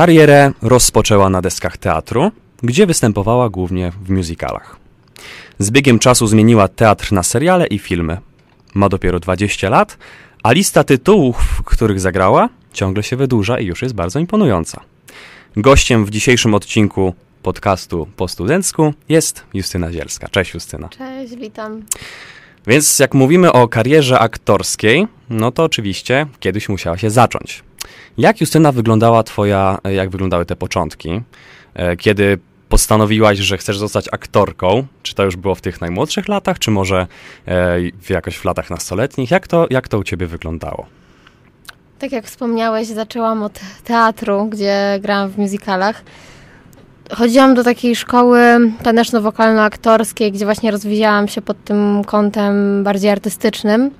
[0.00, 2.30] Karierę rozpoczęła na deskach teatru,
[2.62, 4.76] gdzie występowała głównie w musicalach.
[5.58, 8.18] Z biegiem czasu zmieniła teatr na seriale i filmy.
[8.74, 9.98] Ma dopiero 20 lat,
[10.42, 14.80] a lista tytułów, w których zagrała, ciągle się wydłuża i już jest bardzo imponująca.
[15.56, 20.28] Gościem w dzisiejszym odcinku podcastu po studencku jest Justyna Zielska.
[20.28, 20.88] Cześć Justyna.
[20.88, 21.82] Cześć, witam.
[22.66, 27.62] Więc jak mówimy o karierze aktorskiej, no to oczywiście kiedyś musiała się zacząć.
[28.18, 31.22] Jak Justyna wyglądała twoja, jak wyglądały te początki?
[31.74, 34.86] E, kiedy postanowiłaś, że chcesz zostać aktorką?
[35.02, 37.06] Czy to już było w tych najmłodszych latach, czy może e,
[38.02, 39.30] w jakoś w latach nastoletnich?
[39.30, 40.86] Jak to, jak to u ciebie wyglądało?
[41.98, 46.02] Tak jak wspomniałeś, zaczęłam od teatru, gdzie grałam w musicalach.
[47.12, 48.40] Chodziłam do takiej szkoły
[48.82, 53.90] taneczno-wokalno-aktorskiej, gdzie właśnie rozwijałam się pod tym kątem bardziej artystycznym.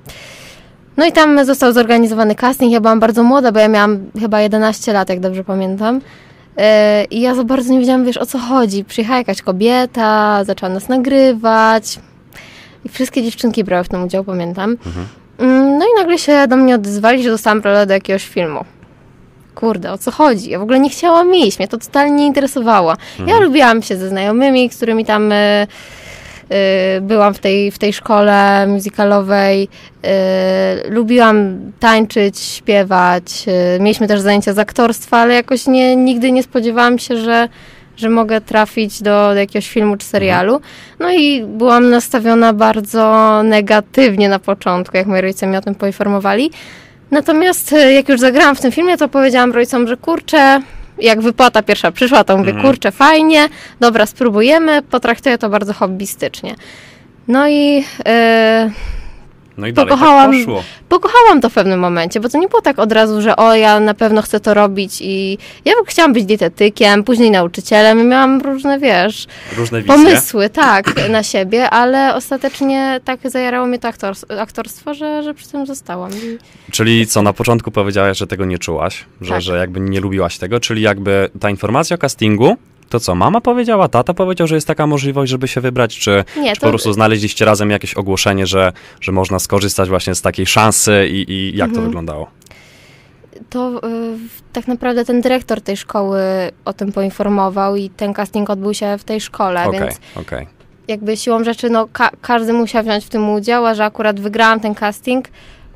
[0.97, 2.71] No i tam został zorganizowany casting.
[2.71, 6.01] Ja byłam bardzo młoda, bo ja miałam chyba 11 lat, jak dobrze pamiętam.
[6.57, 8.83] E, I ja za bardzo nie wiedziałam, wiesz, o co chodzi.
[8.83, 11.99] Przyjechała jakaś kobieta, zaczęła nas nagrywać.
[12.85, 14.77] I wszystkie dziewczynki brały w tym udział, pamiętam.
[14.85, 15.07] Mhm.
[15.37, 18.65] Mm, no i nagle się do mnie odezwali, że dostałam rolę do jakiegoś filmu.
[19.55, 20.49] Kurde, o co chodzi?
[20.49, 22.91] Ja w ogóle nie chciałam iść, mnie to totalnie nie interesowało.
[22.91, 23.29] Mhm.
[23.29, 25.31] Ja lubiłam się ze znajomymi, z którymi tam...
[25.31, 25.67] Y
[26.51, 33.45] Y, byłam w tej, w tej szkole muzykalowej, y, lubiłam tańczyć, śpiewać,
[33.77, 37.49] y, mieliśmy też zajęcia z aktorstwa, ale jakoś nie, nigdy nie spodziewałam się, że,
[37.97, 40.61] że mogę trafić do, do jakiegoś filmu czy serialu.
[40.99, 46.51] No i byłam nastawiona bardzo negatywnie na początku, jak moi rodzice mnie o tym poinformowali.
[47.11, 50.61] Natomiast jak już zagrałam w tym filmie, to powiedziałam rodzicom, że kurczę,
[50.97, 52.67] jak wypłata pierwsza przyszła, to mówię, mhm.
[52.67, 56.55] kurczę, fajnie, dobra, spróbujemy, potraktuję to bardzo hobbystycznie.
[57.27, 57.83] No i...
[59.61, 60.63] No i dalej tak pokochałam, tak poszło.
[60.89, 63.79] pokochałam to w pewnym momencie, bo to nie było tak od razu, że o, ja
[63.79, 68.79] na pewno chcę to robić i ja chciałam być dietetykiem, później nauczycielem i miałam różne,
[68.79, 73.87] wiesz, różne pomysły, tak, na siebie, ale ostatecznie tak zajarało mnie to
[74.39, 76.11] aktorstwo, że, że przy tym zostałam.
[76.71, 79.41] Czyli co, na początku powiedziałaś, że tego nie czułaś, że, tak.
[79.41, 82.57] że jakby nie lubiłaś tego, czyli jakby ta informacja o castingu
[82.91, 86.53] to co, mama powiedziała, tata powiedział, że jest taka możliwość, żeby się wybrać, czy, Nie,
[86.53, 86.67] czy to...
[86.67, 91.31] po prostu znaleźliście razem jakieś ogłoszenie, że, że można skorzystać właśnie z takiej szansy i,
[91.31, 91.75] i jak mhm.
[91.75, 92.27] to wyglądało?
[93.49, 94.17] To y,
[94.53, 96.21] tak naprawdę ten dyrektor tej szkoły
[96.65, 100.47] o tym poinformował i ten casting odbył się w tej szkole, okay, więc okay.
[100.87, 104.59] jakby siłą rzeczy no, ka każdy musiał wziąć w tym udział, a że akurat wygrałam
[104.59, 105.27] ten casting,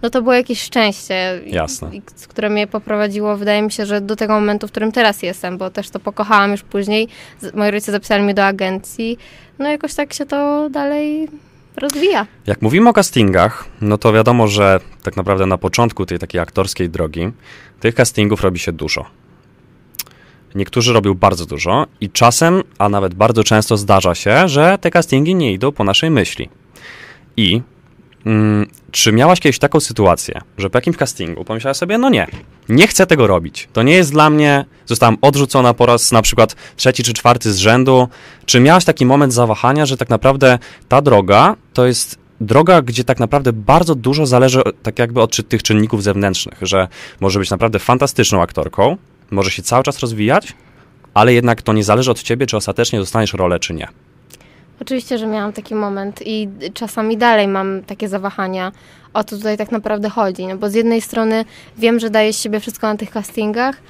[0.05, 1.91] no to było jakieś szczęście, Jasne.
[2.27, 5.69] które mnie poprowadziło, wydaje mi się, że do tego momentu, w którym teraz jestem, bo
[5.69, 7.07] też to pokochałam już później.
[7.53, 9.17] Moi rodzice zapisali mnie do agencji,
[9.59, 11.27] no jakoś tak się to dalej
[11.77, 12.27] rozwija.
[12.47, 16.89] Jak mówimy o castingach, no to wiadomo, że tak naprawdę na początku tej takiej aktorskiej
[16.89, 17.31] drogi
[17.79, 19.05] tych castingów robi się dużo.
[20.55, 25.35] Niektórzy robią bardzo dużo i czasem, a nawet bardzo często zdarza się, że te castingi
[25.35, 26.49] nie idą po naszej myśli.
[27.37, 27.61] I
[28.25, 32.27] Mm, czy miałaś kiedyś taką sytuację, że po jakimś castingu pomyślałaś sobie, no nie,
[32.69, 36.55] nie chcę tego robić, to nie jest dla mnie, zostałam odrzucona po raz na przykład
[36.75, 38.07] trzeci czy czwarty z rzędu.
[38.45, 43.19] Czy miałaś taki moment zawahania, że tak naprawdę ta droga to jest droga, gdzie tak
[43.19, 46.87] naprawdę bardzo dużo zależy tak jakby od tych czynników zewnętrznych, że
[47.19, 48.97] może być naprawdę fantastyczną aktorką,
[49.31, 50.53] może się cały czas rozwijać,
[51.13, 53.87] ale jednak to nie zależy od ciebie, czy ostatecznie dostaniesz rolę, czy nie.
[54.81, 58.71] Oczywiście, że miałam taki moment i czasami dalej mam takie zawahania,
[59.13, 60.47] o co tutaj tak naprawdę chodzi.
[60.47, 61.45] No bo z jednej strony
[61.77, 63.81] wiem, że daję z siebie wszystko na tych castingach,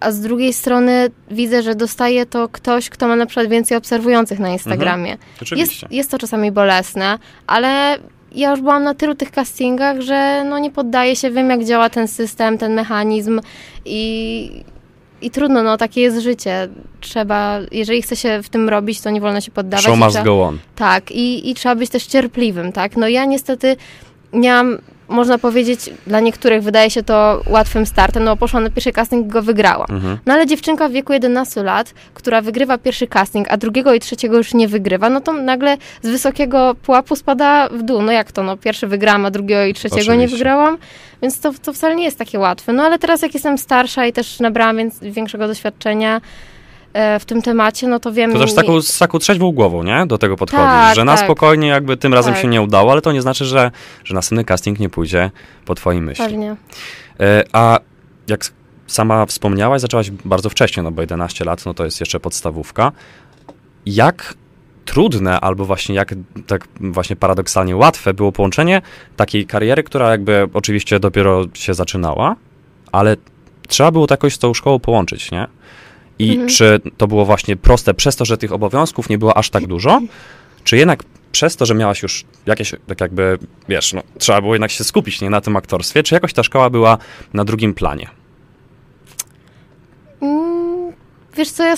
[0.00, 4.38] a z drugiej strony widzę, że dostaje to ktoś, kto ma na przykład więcej obserwujących
[4.38, 5.12] na Instagramie.
[5.12, 7.98] Mhm, jest, jest to czasami bolesne, ale
[8.32, 11.90] ja już byłam na tylu tych castingach, że no nie poddaję się, wiem jak działa
[11.90, 13.40] ten system, ten mechanizm
[13.84, 14.64] i
[15.22, 16.68] i trudno, no takie jest życie.
[17.00, 19.86] Trzeba, jeżeli chce się w tym robić, to nie wolno się poddawać.
[19.86, 20.58] Show must trzeba, go on.
[20.76, 22.96] Tak, i, i trzeba być też cierpliwym, tak.
[22.96, 23.76] No ja niestety
[24.32, 24.78] miałam
[25.08, 29.28] można powiedzieć, dla niektórych wydaje się to łatwym startem, no poszła na pierwszy casting i
[29.28, 29.86] go wygrała.
[29.90, 30.18] Mhm.
[30.26, 34.36] No ale dziewczynka w wieku 11 lat, która wygrywa pierwszy casting, a drugiego i trzeciego
[34.36, 38.02] już nie wygrywa, no to nagle z wysokiego pułapu spada w dół.
[38.02, 40.18] No jak to, no pierwszy wygrałam, a drugiego i trzeciego Oczywiście.
[40.18, 40.78] nie wygrałam,
[41.22, 42.72] więc to, to wcale nie jest takie łatwe.
[42.72, 46.20] No ale teraz jak jestem starsza i też nabrałam więc, większego doświadczenia,
[47.20, 48.32] w tym temacie, no to wiem...
[48.32, 50.06] To też taką, z taką trzeźwą głową, nie?
[50.06, 51.24] Do tego podchodzisz, tak, że na tak.
[51.24, 52.42] spokojnie jakby tym razem tak.
[52.42, 53.70] się nie udało, ale to nie znaczy, że,
[54.04, 55.30] że następny casting nie pójdzie
[55.64, 56.24] po twojej myśli.
[56.24, 56.56] Pewnie.
[57.20, 57.78] E, a
[58.28, 58.44] jak
[58.86, 62.92] sama wspomniałaś, zaczęłaś bardzo wcześnie, no bo 11 lat, no to jest jeszcze podstawówka.
[63.86, 64.34] Jak
[64.84, 66.14] trudne, albo właśnie jak
[66.46, 68.82] tak właśnie paradoksalnie łatwe było połączenie
[69.16, 72.36] takiej kariery, która jakby oczywiście dopiero się zaczynała,
[72.92, 73.16] ale
[73.68, 75.46] trzeba było to jakoś z tą szkołą połączyć, nie?
[76.18, 76.48] I Mhm.
[76.48, 80.00] czy to było właśnie proste przez to, że tych obowiązków nie było aż tak dużo,
[80.64, 81.02] czy jednak
[81.32, 85.20] przez to, że miałaś już jakieś, tak jakby, wiesz, no, trzeba było jednak się skupić
[85.20, 86.98] nie, na tym aktorstwie, czy jakoś ta szkoła była
[87.34, 88.08] na drugim planie?
[90.20, 90.92] Mm,
[91.36, 91.74] Wiesz co, ja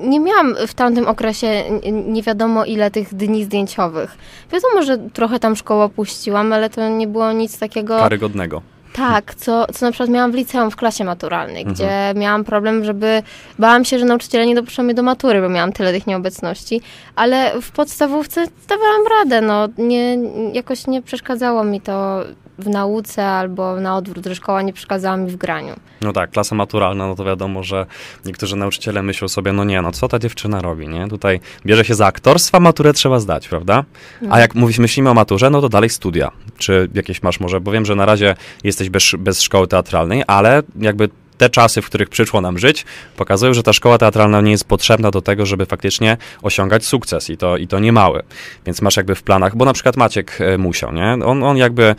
[0.00, 4.18] nie miałam w tamtym okresie nie wiadomo ile tych dni zdjęciowych.
[4.52, 7.98] Wiadomo, że trochę tam szkołę opuściłam, ale to nie było nic takiego...
[7.98, 8.62] Karygodnego.
[9.00, 11.74] Tak, co, co na przykład miałam w liceum w klasie maturalnej, Mhm.
[11.74, 13.22] gdzie miałam problem, żeby...
[13.58, 16.80] Bałam się, że nauczyciele nie dopuszczą mnie do matury, bo miałam tyle tych nieobecności,
[17.16, 19.68] ale w podstawówce dawałam radę, no.
[19.78, 20.18] Nie,
[20.52, 22.20] jakoś nie przeszkadzało mi to
[22.58, 25.74] w nauce albo na odwrót, że szkoła nie przeszkadzała mi w graniu.
[26.00, 27.86] No tak, klasa maturalna, no to wiadomo, że
[28.24, 31.08] niektórzy nauczyciele myślą sobie, no nie, no co ta dziewczyna robi, nie?
[31.08, 33.84] Tutaj bierze się za aktorstwa, maturę trzeba zdać, prawda?
[34.30, 36.30] A jak mówisz, myślimy o maturze, no to dalej studia.
[36.60, 38.34] Czy jakieś masz może, bo wiem, że na razie
[38.64, 41.08] jesteś bez, bez szkoły teatralnej, ale jakby
[41.40, 42.84] te czasy, w których przyszło nam żyć,
[43.16, 47.36] pokazują, że ta szkoła teatralna nie jest potrzebna do tego, żeby faktycznie osiągać sukces i
[47.36, 48.22] to, i to nie mały.
[48.66, 51.12] Więc masz jakby w planach, bo na przykład Maciek e, musiał, nie?
[51.24, 51.94] On, on jakby e,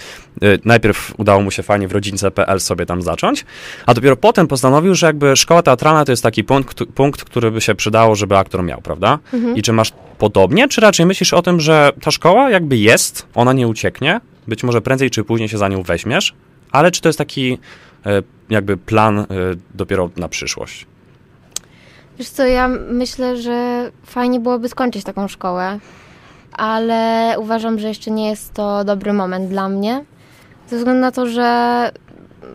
[0.66, 3.46] najpierw udało mu się fajnie w rodzince.pl sobie tam zacząć,
[3.86, 7.62] a dopiero potem postanowił, że jakby szkoła teatralna to jest taki punkt, punkt który by
[7.62, 9.20] się przydało, żeby aktor miał, prawda?
[9.56, 13.54] I czy masz podobnie, czy raczej myślisz o tym, że ta szkoła jakby jest, ona
[13.54, 16.34] nie ucieknie, być może prędzej czy później się za nią weźmiesz,
[16.72, 17.58] ale czy to jest taki
[18.06, 19.26] e, jakby plan e,
[19.74, 20.86] dopiero na przyszłość?
[22.20, 25.80] Wiesz co, ja myślę, że fajnie byłoby skończyć taką szkołę,
[26.52, 30.06] ale uważam, że jeszcze nie jest to dobry moment dla mnie.
[30.68, 31.92] Ze względu na to, że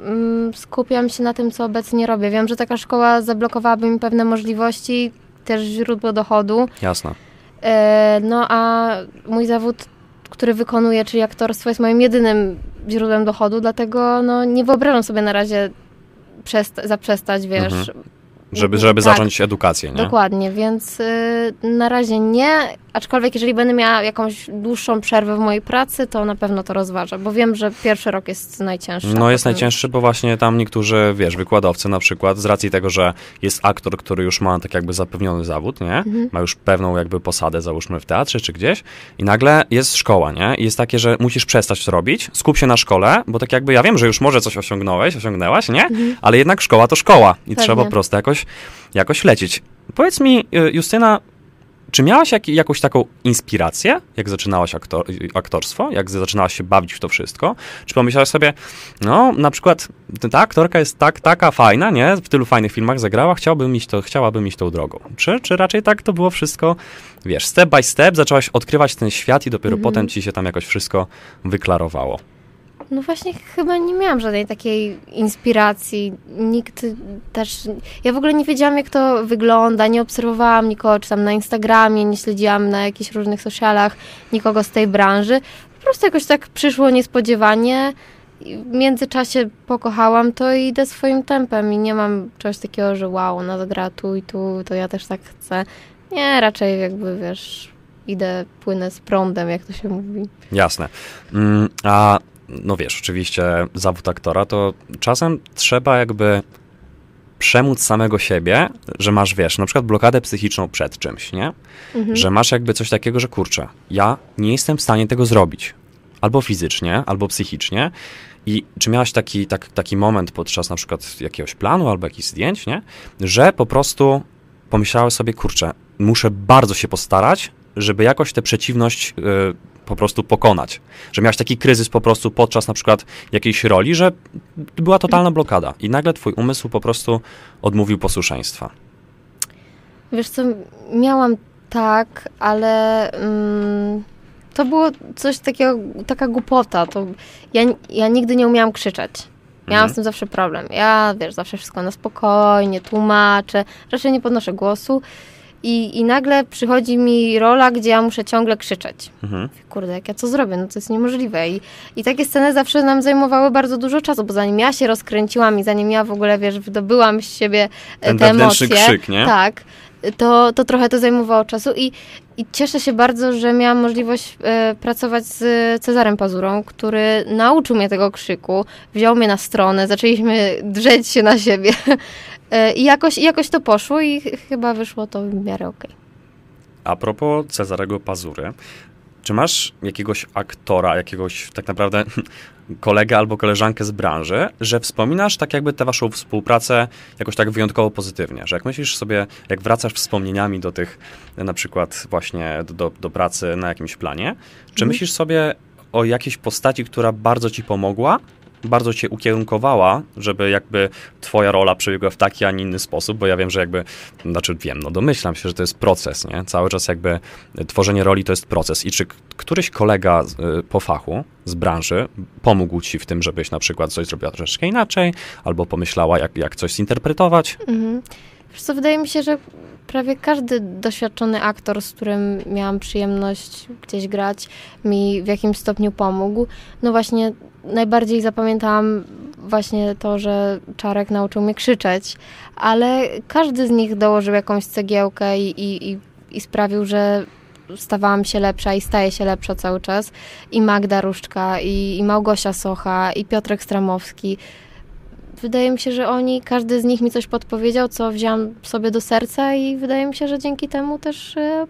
[0.05, 2.31] mm, skupiam się na tym, co obecnie robię.
[2.31, 5.13] Wiem, że taka szkoła zablokowałaby mi pewne możliwości,
[5.45, 6.69] też źródło dochodu.
[6.83, 7.15] Jasne.
[7.63, 8.91] E, No a
[9.27, 9.77] mój zawód,
[10.29, 12.59] który wykonuję, czyli aktorstwo, jest moim jedynym
[12.89, 15.71] źródłem dochodu, dlatego no, nie wyobrażam sobie na razie
[16.45, 18.03] przesta- zaprzestać, wiesz, Mhm.
[18.53, 18.81] Żeby, Tak.
[18.81, 19.97] żeby zacząć edukację, nie?
[19.97, 22.49] Dokładnie, więc y, na razie nie,
[22.93, 27.19] aczkolwiek jeżeli będę miała jakąś dłuższą przerwę w mojej pracy, to na pewno to rozważę,
[27.19, 29.15] bo wiem, że pierwszy rok jest najcięższy.
[29.15, 32.91] No jest Potem- najcięższy, bo właśnie tam niektórzy, wiesz, wykładowcy na przykład, z racji tego,
[32.91, 35.97] że jest aktor, który już ma tak jakby zapewniony zawód, nie?
[35.97, 36.29] Mhm.
[36.33, 38.83] Ma już pewną jakby posadę, załóżmy w teatrze czy gdzieś
[39.19, 40.55] i nagle jest szkoła, nie?
[40.59, 43.73] I jest takie, że musisz przestać to robić, skup się na szkole, bo tak jakby
[43.73, 45.89] ja wiem, że już może coś osiągnąłeś, osiągnęłaś, nie?
[46.23, 47.57] Ale jednak szkoła to szkoła i Pewnie.
[47.65, 48.47] trzeba po prostu jakoś,
[48.95, 49.63] jakoś lecieć.
[49.95, 51.21] Powiedz mi, y, Justyna,
[51.91, 57.01] czy miałaś jak, jakąś taką inspirację, jak zaczynałaś aktor, aktorstwo, jak zaczynałaś się bawić w
[57.01, 57.57] to wszystko?
[57.87, 58.53] Czy pomyślałaś sobie,
[59.01, 59.89] no na przykład
[60.31, 62.17] ta aktorka jest tak, taka fajna, nie?
[62.17, 64.99] W tylu fajnych filmach zagrała, chciałabym iść, to, chciałabym iść tą drogą.
[65.17, 66.77] Czy, czy raczej tak to było wszystko,
[67.25, 69.83] wiesz, step by step, zaczęłaś odkrywać ten świat i dopiero Mhm.
[69.83, 71.07] potem ci się tam jakoś wszystko
[71.45, 72.19] wyklarowało?
[72.91, 76.13] No właśnie chyba nie miałam żadnej takiej inspiracji.
[76.39, 76.87] Nikt
[77.33, 77.69] też...
[78.05, 82.05] Ja w ogóle nie wiedziałam, jak to wygląda, nie obserwowałam nikogo, czy tam na Instagramie,
[82.05, 83.97] nie śledziłam na jakichś różnych socialach
[84.33, 85.41] nikogo z tej branży.
[85.79, 87.93] Po prostu jakoś tak przyszło niespodziewanie.
[88.41, 93.37] W międzyczasie pokochałam to i idę swoim tempem i nie mam czegoś takiego, że wow,
[93.37, 95.65] ona zagra tu i tu, to ja też tak chcę.
[96.13, 97.73] Nie, raczej jakby, wiesz,
[98.07, 100.23] idę, płynę z prądem, jak to się mówi.
[100.53, 100.89] Jasne.
[101.35, 102.19] Mm, a
[102.49, 103.45] no wiesz, oczywiście
[103.75, 106.43] zawód aktora to czasem trzeba jakby
[107.39, 111.53] przemóc samego siebie, że masz, wiesz, na przykład blokadę psychiczną przed czymś, nie?
[111.95, 112.17] Mhm.
[112.17, 115.75] Że masz jakby coś takiego, że kurczę, ja nie jestem w stanie tego zrobić.
[116.21, 117.91] Albo fizycznie, albo psychicznie.
[118.47, 122.67] I czy miałaś taki, tak, taki moment podczas na przykład jakiegoś planu albo jakichś zdjęć,
[122.67, 122.83] nie?
[123.21, 124.23] Że po prostu
[124.71, 129.23] pomyślałeś sobie, kurczę, muszę bardzo się postarać, żeby jakoś tę przeciwność y,
[129.87, 130.81] po prostu pokonać.
[131.13, 134.13] Że miałeś taki kryzys po prostu podczas na przykład jakiejś roli, że
[134.77, 137.21] była totalna blokada i nagle twój umysł po prostu
[137.63, 138.71] odmówił posłuszeństwa.
[140.13, 140.43] Wiesz co,
[140.93, 141.37] miałam
[141.71, 144.05] tak, ale mm,
[144.55, 146.87] to było coś takiego, taka głupota.
[146.87, 147.07] To
[147.55, 149.11] ja, ja nigdy nie umiałam krzyczeć.
[149.69, 149.91] Miałam Mhm.
[149.93, 150.67] z tym zawsze problem.
[150.71, 155.03] Ja, wiesz, zawsze wszystko na spokojnie, tłumaczę, raczej nie podnoszę głosu.
[155.67, 159.11] I, I nagle przychodzi mi rola, gdzie ja muszę ciągle krzyczeć.
[159.25, 159.49] Mhm.
[159.71, 160.57] Kurde, jak ja co zrobię?
[160.57, 161.49] No to jest niemożliwe.
[161.49, 161.61] I,
[161.97, 165.65] I takie sceny zawsze nam zajmowały bardzo dużo czasu, bo zanim ja się rozkręciłam i
[165.65, 167.69] zanim ja w ogóle, wiesz, wydobyłam z siebie
[168.01, 168.69] e, Ten te emocje.
[168.69, 169.27] krzyk, nie?
[169.27, 169.65] Tak.
[170.17, 171.93] To, to trochę to zajmowało czasu i,
[172.37, 175.45] i cieszę się bardzo, że miałam możliwość e, pracować z
[175.85, 181.39] Cezarem Pazurą, który nauczył mnie tego krzyku, wziął mnie na stronę, zaczęliśmy drzeć się na
[181.39, 181.71] siebie
[182.51, 185.91] e, i jakoś, jakoś to poszło i ch- chyba wyszło to w miarę okej.
[186.85, 188.53] A propos Cezarego Pazury,
[189.23, 192.05] czy masz jakiegoś aktora, jakiegoś tak naprawdę
[192.81, 197.91] kolegę albo koleżankę z branży, że wspominasz tak jakby tę waszą współpracę jakoś tak wyjątkowo
[197.91, 200.99] pozytywnie, że jak myślisz sobie, jak wracasz wspomnieniami do tych,
[201.37, 204.35] na przykład właśnie do, do pracy na jakimś planie,
[204.67, 204.89] czy Mhm.
[204.89, 205.55] myślisz sobie
[205.93, 208.19] o jakiejś postaci, która bardzo ci pomogła,
[208.65, 210.89] bardzo cię ukierunkowała, żeby jakby
[211.21, 213.85] twoja rola przebiegła w taki, a nie inny sposób, bo ja wiem, że jakby,
[214.25, 216.45] znaczy wiem, no domyślam się, że to jest proces, nie?
[216.45, 217.21] Cały czas jakby
[217.67, 222.09] tworzenie roli to jest proces i czy któryś kolega z, y, po fachu, z branży
[222.43, 226.57] pomógł ci w tym, żebyś na przykład coś zrobiła troszeczkę inaczej, albo pomyślała, jak, jak
[226.57, 227.59] coś zinterpretować?
[227.69, 228.03] Mhm.
[228.53, 229.39] Wiesz co, wydaje mi się, że
[229.87, 234.49] prawie każdy doświadczony aktor, z którym miałam przyjemność gdzieś grać,
[234.85, 236.47] mi w jakimś stopniu pomógł.
[236.83, 237.33] No właśnie,
[237.67, 239.05] najbardziej zapamiętałam
[239.39, 242.17] właśnie to, że Czarek nauczył mnie krzyczeć,
[242.57, 245.99] ale każdy z nich dołożył jakąś cegiełkę i, i,
[246.31, 247.27] i, sprawił, że
[247.77, 250.13] stawałam się lepsza i staję się lepsza cały czas.
[250.53, 254.39] I Magda Różczka, i, i Małgosia Socha, i Piotrek Stramowski
[255.43, 259.01] wydaje mi się, że oni, każdy z nich mi coś podpowiedział, co wziąłam sobie do
[259.01, 261.67] serca i wydaje mi się, że dzięki temu też e,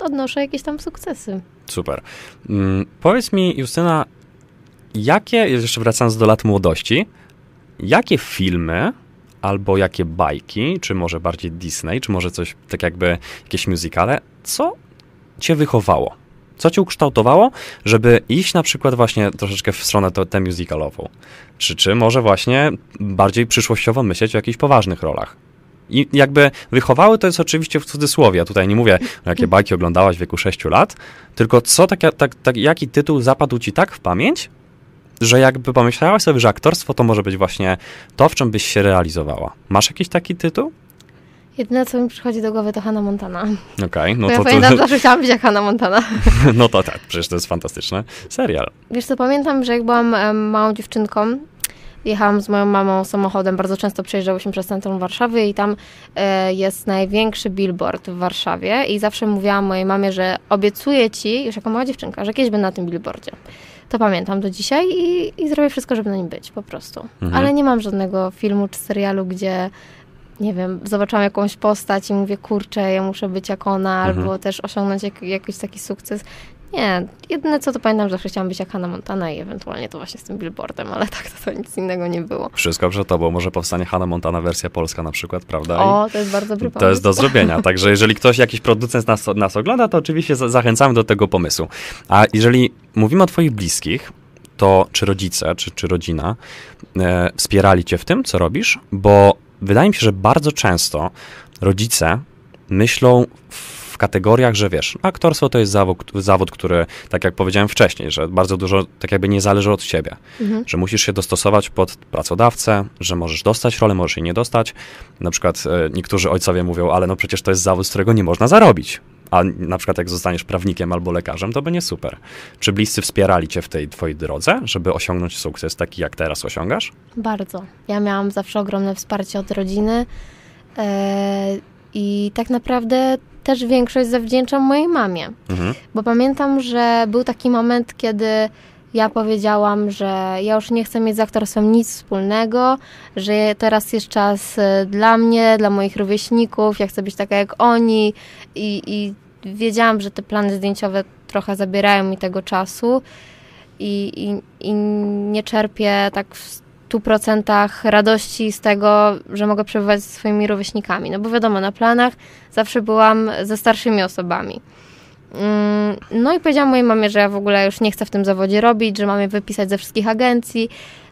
[0.00, 1.40] odnoszę jakieś tam sukcesy.
[1.66, 2.02] Super.
[2.48, 4.04] Mm, powiedz mi, Justyna,
[4.94, 7.06] jakie, jeszcze wracając do lat młodości,
[7.78, 8.92] jakie filmy
[9.42, 14.72] albo jakie bajki, czy może bardziej Disney, czy może coś tak jakby jakieś musicale, co
[15.40, 16.16] cię wychowało?
[16.56, 17.50] Co cię ukształtowało,
[17.84, 21.08] żeby iść na przykład właśnie troszeczkę w stronę tę musicalową?
[21.58, 22.70] Czy, czy może właśnie
[23.00, 25.36] bardziej przyszłościowo myśleć o jakichś poważnych rolach?
[25.90, 28.38] I jakby wychowały to jest oczywiście w cudzysłowie.
[28.38, 30.96] Ja tutaj nie mówię, jakie bajki oglądałaś w wieku 6 lat,
[31.34, 34.50] tylko co, tak, tak, tak, jaki tytuł zapadł ci tak w pamięć,
[35.20, 37.76] że jakby pomyślałaś sobie, że aktorstwo to może być właśnie
[38.16, 39.52] to, w czym byś się realizowała.
[39.68, 40.72] Masz jakiś taki tytuł?
[41.58, 43.44] Jedyne, co mi przychodzi do głowy, to Hannah Montana.
[43.86, 46.02] Okej, no Bo ja to, pamiętam, to, zawsze chciałam być jak Hannah Montana.
[46.54, 48.70] no to tak, przecież to jest fantastyczny serial.
[48.90, 51.38] Wiesz co, pamiętam, że jak byłam małą dziewczynką,
[52.04, 55.76] jechałam z moją mamą samochodem, bardzo często przejeżdżałyśmy przez centrum Warszawy i tam
[56.16, 61.56] e, jest największy billboard w Warszawie i zawsze mówiłam mojej mamie, że obiecuję ci, już
[61.56, 63.32] jako mała dziewczynka, że kiedyś będę na tym billboardzie.
[63.90, 67.00] To pamiętam do dzisiaj i, i zrobię wszystko, żeby na nim być, po prostu.
[67.22, 67.34] Mhm.
[67.34, 69.70] Ale nie mam żadnego filmu czy serialu, gdzie
[70.40, 74.18] nie wiem, zobaczyłam jakąś postać i mówię, kurczę, ja muszę być jak ona, Mhm.
[74.18, 76.24] albo też osiągnąć jak, jakiś taki sukces.
[76.72, 79.98] Nie, jedyne co to pamiętam, że zawsze chciałam być jak Hannah Montana i ewentualnie to
[79.98, 82.50] właśnie z tym billboardem, ale tak to, to nic innego nie było.
[82.52, 85.74] Wszystko przed tobą, może powstanie Hannah Montana wersja polska na przykład, prawda?
[85.74, 86.80] I O, to jest bardzo dobry pomysł.
[86.80, 90.48] to jest do zrobienia, także jeżeli ktoś, jakiś producent nas, nas ogląda, to oczywiście za,
[90.48, 91.68] zachęcamy do tego pomysłu.
[92.08, 94.12] A jeżeli mówimy o twoich bliskich,
[94.56, 96.36] to czy rodzice, czy, czy rodzina
[96.98, 98.78] e, wspierali cię w tym, co robisz?
[98.92, 101.10] Bo wydaje mi się, że bardzo często
[101.60, 102.18] rodzice
[102.68, 108.10] myślą w kategoriach, że wiesz, aktorstwo to jest zawód, zawód, który, tak jak powiedziałem wcześniej,
[108.10, 110.64] że bardzo dużo tak jakby nie zależy od ciebie, Mhm.
[110.66, 114.74] że musisz się dostosować pod pracodawcę, że możesz dostać rolę, możesz jej nie dostać.
[115.20, 118.24] Na przykład e, niektórzy ojcowie mówią, ale no przecież to jest zawód, z którego nie
[118.24, 119.00] można zarobić.
[119.30, 122.16] A na przykład jak zostaniesz prawnikiem albo lekarzem, to będzie super.
[122.60, 126.92] Czy bliscy wspierali cię w tej twojej drodze, żeby osiągnąć sukces taki, jak teraz osiągasz?
[127.16, 127.62] Bardzo.
[127.88, 130.06] Ja miałam zawsze ogromne wsparcie od rodziny
[130.78, 131.56] e,
[131.94, 135.28] i tak naprawdę też większość zawdzięczam mojej mamie.
[135.50, 135.74] Mhm.
[135.94, 138.26] Bo pamiętam, że był taki moment, kiedy
[138.94, 142.78] ja powiedziałam, że ja już nie chcę mieć z aktorstwem nic wspólnego,
[143.16, 147.54] że teraz jest czas e, dla mnie, dla moich rówieśników, ja chcę być taka jak
[147.58, 148.14] oni
[148.54, 153.02] i, i wiedziałam, że te plany zdjęciowe trochę zabierają mi tego czasu
[153.78, 154.72] i, i, i
[155.32, 161.10] nie czerpię tak w 100% radości z tego, że mogę przebywać ze swoimi rówieśnikami.
[161.10, 162.12] No bo wiadomo, na planach
[162.52, 164.60] zawsze byłam ze starszymi osobami.
[165.34, 168.24] Mm, No i powiedziałam mojej mamie, że ja w ogóle już nie chcę w tym
[168.24, 170.68] zawodzie robić, że mam je wypisać ze wszystkich agencji.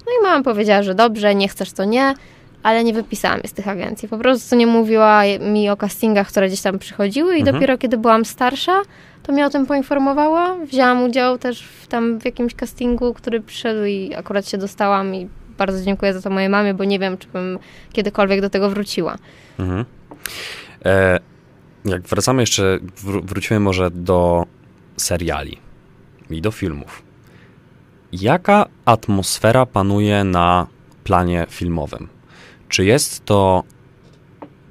[0.06, 2.14] No i mama powiedziała, że dobrze, nie chcesz to nie,
[2.62, 4.08] ale nie wypisałam je z tych agencji.
[4.08, 7.54] Po prostu nie mówiła mi o castingach, które gdzieś tam przychodziły i Mhm.
[7.56, 8.80] dopiero kiedy byłam starsza,
[9.22, 10.54] to mnie o tym poinformowała.
[10.64, 15.28] Wzięłam udział też w, tam w jakimś castingu, który przyszedł i akurat się dostałam i
[15.58, 17.58] bardzo dziękuję za to mojej mamie, bo nie wiem, czy bym
[17.92, 19.16] kiedykolwiek do tego wróciła.
[19.58, 19.84] Mhm.
[20.84, 21.20] E,
[21.84, 24.46] jak wracamy jeszcze, wró- wrócimy może do
[24.96, 25.58] seriali
[26.30, 27.02] i do filmów.
[28.12, 30.66] Jaka atmosfera panuje na
[31.04, 32.08] planie filmowym?
[32.68, 33.62] Czy jest to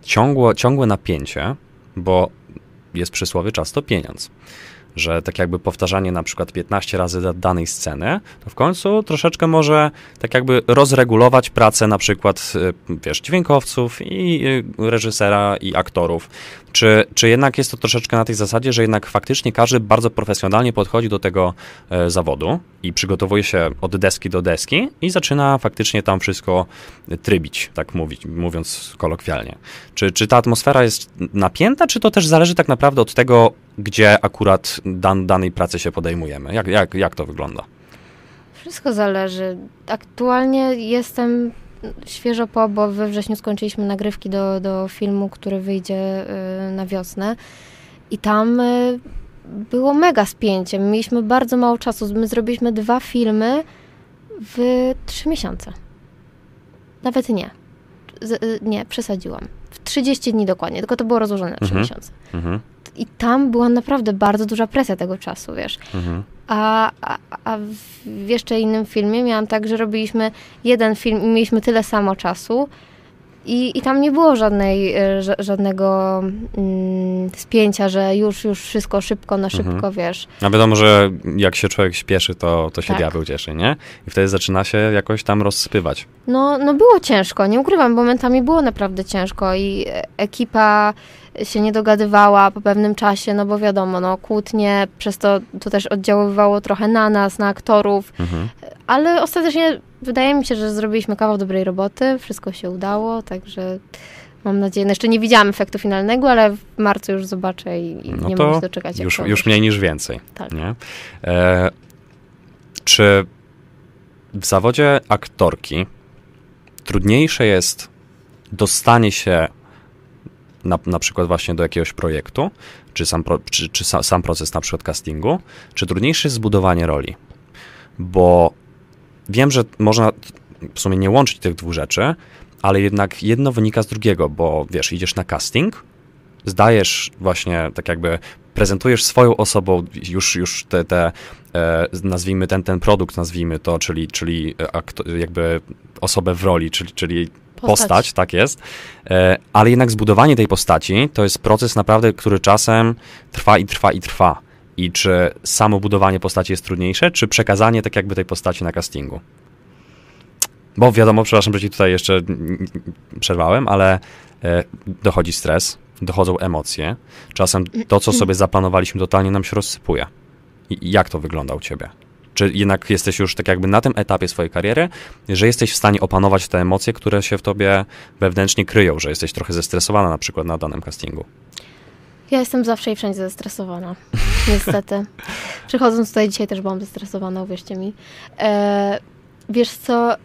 [0.02, 1.56] ciągłe, ciągłe napięcie,
[1.96, 2.30] bo
[2.94, 4.32] jest przysłowie czas to pieniądz,
[5.00, 9.48] że tak jakby powtarzanie na przykład 15 razy da- danej sceny, to w końcu troszeczkę
[9.48, 12.54] może tak jakby rozregulować pracę na przykład,
[12.90, 16.30] y, wiesz, dźwiękowców i y, reżysera i aktorów.
[16.78, 20.74] Czy, czy jednak jest to troszeczkę na tej zasadzie, że jednak faktycznie każdy bardzo profesjonalnie
[20.74, 21.54] podchodzi do tego
[21.90, 26.66] e, zawodu i przygotowuje się od deski do deski i zaczyna faktycznie tam wszystko
[27.24, 29.56] trybić, tak mówić, mówiąc kolokwialnie.
[29.96, 34.26] Czy, czy ta atmosfera jest napięta, czy to też zależy tak naprawdę od tego, gdzie
[34.26, 36.54] akurat dan, danej pracy się podejmujemy?
[36.54, 37.64] Jak, jak, jak to wygląda?
[38.54, 39.58] Wszystko zależy.
[39.88, 41.52] Aktualnie jestem
[42.06, 46.26] świeżo po, bo we wrześniu skończyliśmy nagrywki do, do filmu, który wyjdzie
[46.70, 47.36] y, na wiosnę.
[48.12, 49.00] I tam y,
[49.46, 50.80] było mega spięcie.
[50.80, 52.14] Mieliśmy bardzo mało czasu.
[52.14, 53.64] My zrobiliśmy dwa filmy
[54.42, 54.58] w
[55.06, 55.74] trzy miesiące.
[57.04, 57.50] Nawet nie.
[58.22, 59.48] Z, y, nie, przesadziłam.
[59.70, 61.82] W 30 dni dokładnie, tylko to było rozłożone na trzy Mhm.
[61.82, 62.12] miesiące.
[62.34, 62.60] Mhm,
[62.96, 65.78] I tam była naprawdę bardzo duża presja tego czasu, wiesz.
[65.96, 67.58] mhm, A, a, a
[68.06, 70.32] w jeszcze innym filmie miałam tak, że robiliśmy
[70.64, 72.70] jeden film i mieliśmy tyle samo czasu
[73.46, 76.20] i, i tam nie było żadnej, e, ża- żadnego
[76.58, 79.94] mm, spięcia, że już, już wszystko szybko, na szybko, Mhm.
[79.94, 80.28] wiesz.
[80.42, 82.98] A wiadomo, że jak się człowiek śpieszy, to, to się Tak.
[82.98, 83.76] diabeł cieszy, nie?
[84.08, 86.08] I wtedy zaczyna się jakoś tam rozsypywać.
[86.28, 90.94] No, no było ciężko, nie ukrywam, momentami było naprawdę ciężko i e, ekipa
[91.44, 95.88] się nie dogadywała po pewnym czasie, no bo wiadomo, no kłótnie, przez to to też
[95.88, 98.50] oddziaływało trochę na nas, na aktorów, Mhm.
[98.88, 103.80] Ale ostatecznie wydaje mi się, że zrobiliśmy kawał dobrej roboty, wszystko się udało, także
[104.44, 108.14] mam nadzieję, no jeszcze nie widziałam efektu finalnego, ale w marcu już zobaczę i, i
[108.14, 109.00] No nie mogę się doczekać.
[109.00, 110.20] Już, już mniej niż więcej.
[110.34, 110.52] Tak.
[110.52, 110.76] Nie?
[111.24, 111.70] E,
[112.84, 113.26] czy
[114.34, 115.86] w zawodzie aktorki
[116.84, 117.90] trudniejsze jest
[118.52, 119.48] dostanie się
[120.68, 122.52] na, na przykład właśnie do jakiegoś projektu,
[122.94, 125.40] czy, sam, pro, czy, czy sa, sam proces na przykład castingu,
[125.74, 127.16] czy trudniejsze jest zbudowanie roli?
[128.00, 128.54] Bo
[129.30, 130.12] wiem, że można
[130.74, 132.16] w sumie nie łączyć tych dwóch rzeczy,
[132.62, 135.84] ale jednak jedno wynika z drugiego, bo wiesz, idziesz na casting,
[136.46, 138.20] zdajesz właśnie tak jakby
[138.54, 141.12] prezentujesz swoją osobą już, już te, te
[141.56, 144.56] e, nazwijmy ten, ten produkt, nazwijmy to, czyli, czyli
[145.08, 145.62] e, jakby
[146.02, 147.30] osobę w roli, czyli, czyli
[147.62, 148.14] postać.
[148.14, 148.62] tak jest,
[149.10, 152.96] e, ale jednak zbudowanie tej postaci to jest proces naprawdę, który czasem
[153.32, 154.40] trwa i trwa i trwa.
[154.78, 159.20] I czy samo budowanie postaci jest trudniejsze, czy przekazanie tak jakby tej postaci na castingu?
[160.78, 162.22] Bo wiadomo, przepraszam, że ci tutaj jeszcze
[163.20, 164.00] przerwałem, ale
[164.44, 164.64] e,
[165.04, 166.96] dochodzi stres, dochodzą emocje.
[167.34, 170.06] Czasem to, co sobie zaplanowaliśmy, totalnie nam się rozsypuje.
[170.70, 171.90] I jak to wygląda u ciebie?
[172.38, 174.90] Czy jednak jesteś już tak jakby na tym etapie swojej kariery,
[175.30, 177.86] że jesteś w stanie opanować te emocje, które się w tobie
[178.20, 181.26] wewnętrznie kryją, że jesteś trochę zestresowana na przykład na danym castingu?
[182.32, 183.96] Ja jestem zawsze i wszędzie zestresowana,
[184.54, 185.06] niestety.
[185.68, 187.94] Przychodząc tutaj dzisiaj też byłam zestresowana, uwierzcie mi.
[188.40, 189.00] E,
[189.50, 190.16] wiesz co,